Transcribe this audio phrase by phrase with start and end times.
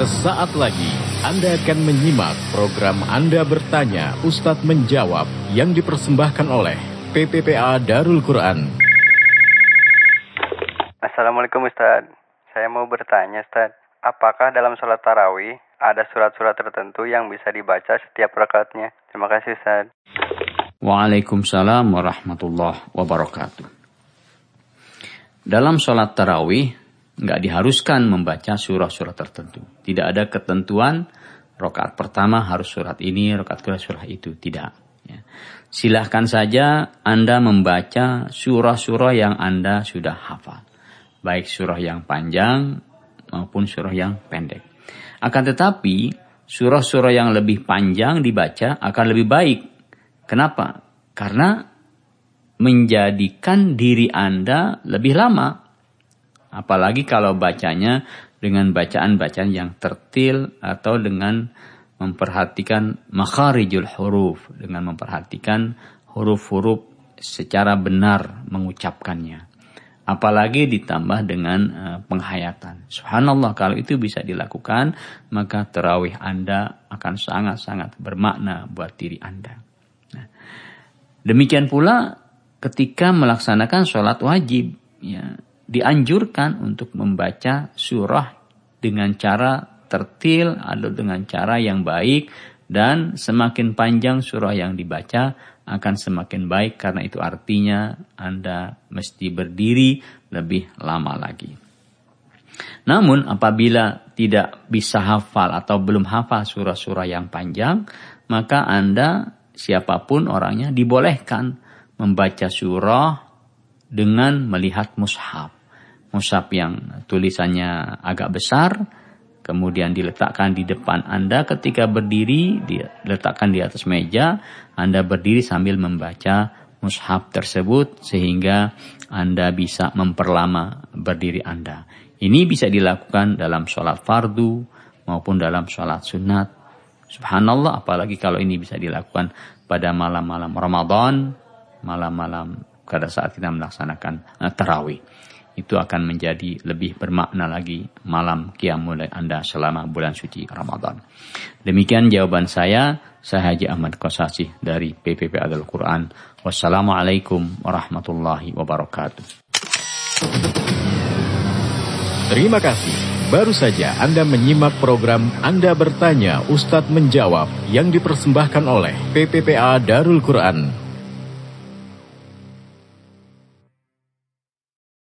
[0.00, 6.72] Sesaat lagi Anda akan menyimak program Anda bertanya Ustadz menjawab yang dipersembahkan oleh
[7.12, 8.64] PPPA Darul Quran.
[11.04, 12.08] Assalamualaikum Ustadz.
[12.56, 18.32] Saya mau bertanya Ustadz, apakah dalam sholat tarawih ada surat-surat tertentu yang bisa dibaca setiap
[18.32, 18.96] rakaatnya?
[19.12, 19.92] Terima kasih Ustadz.
[20.80, 23.68] Waalaikumsalam warahmatullahi wabarakatuh.
[25.44, 26.79] Dalam sholat tarawih
[27.20, 29.60] nggak diharuskan membaca surah-surah tertentu.
[29.84, 31.04] Tidak ada ketentuan
[31.60, 34.32] rokaat pertama harus surat ini, rokaat kedua surah itu.
[34.40, 34.72] Tidak.
[35.04, 35.20] Ya.
[35.68, 40.64] Silahkan saja Anda membaca surah-surah yang Anda sudah hafal.
[41.20, 42.80] Baik surah yang panjang
[43.28, 44.64] maupun surah yang pendek.
[45.20, 46.16] Akan tetapi
[46.48, 49.60] surah-surah yang lebih panjang dibaca akan lebih baik.
[50.24, 50.80] Kenapa?
[51.12, 51.60] Karena
[52.60, 55.59] menjadikan diri Anda lebih lama
[56.50, 58.02] Apalagi kalau bacanya
[58.42, 61.46] dengan bacaan-bacaan yang tertil atau dengan
[62.00, 65.76] memperhatikan makharijul huruf, dengan memperhatikan
[66.16, 66.88] huruf-huruf
[67.20, 69.46] secara benar mengucapkannya.
[70.08, 72.90] Apalagi ditambah dengan uh, penghayatan.
[72.90, 74.96] Subhanallah kalau itu bisa dilakukan,
[75.30, 79.60] maka terawih Anda akan sangat-sangat bermakna buat diri Anda.
[80.16, 80.26] Nah,
[81.22, 82.18] demikian pula
[82.58, 85.38] ketika melaksanakan sholat wajib, ya,
[85.70, 88.26] dianjurkan untuk membaca surah
[88.82, 92.26] dengan cara tertil atau dengan cara yang baik
[92.66, 95.38] dan semakin panjang surah yang dibaca
[95.70, 100.02] akan semakin baik karena itu artinya Anda mesti berdiri
[100.34, 101.54] lebih lama lagi.
[102.90, 107.86] Namun apabila tidak bisa hafal atau belum hafal surah-surah yang panjang,
[108.26, 111.54] maka Anda siapa pun orangnya dibolehkan
[111.94, 113.10] membaca surah
[113.86, 115.59] dengan melihat mushaf
[116.10, 118.70] mushaf yang tulisannya agak besar,
[119.40, 124.42] kemudian diletakkan di depan Anda ketika berdiri, diletakkan di atas meja,
[124.74, 128.74] Anda berdiri sambil membaca mushaf tersebut sehingga
[129.10, 131.86] Anda bisa memperlama berdiri Anda.
[132.20, 134.60] Ini bisa dilakukan dalam sholat fardu
[135.08, 136.48] maupun dalam sholat sunat.
[137.10, 139.34] Subhanallah, apalagi kalau ini bisa dilakukan
[139.66, 141.14] pada malam-malam Ramadan,
[141.82, 144.98] malam-malam pada saat kita melaksanakan uh, tarawih
[145.56, 151.00] itu akan menjadi lebih bermakna lagi malam qiyamul Anda selama bulan suci Ramadan.
[151.60, 156.08] Demikian jawaban saya, saya Haji Ahmad Kosasi dari PPP Adal Quran.
[156.40, 159.26] Wassalamualaikum warahmatullahi wabarakatuh.
[162.30, 162.94] Terima kasih.
[163.30, 170.79] Baru saja Anda menyimak program Anda Bertanya Ustadz Menjawab yang dipersembahkan oleh PPPA Darul Quran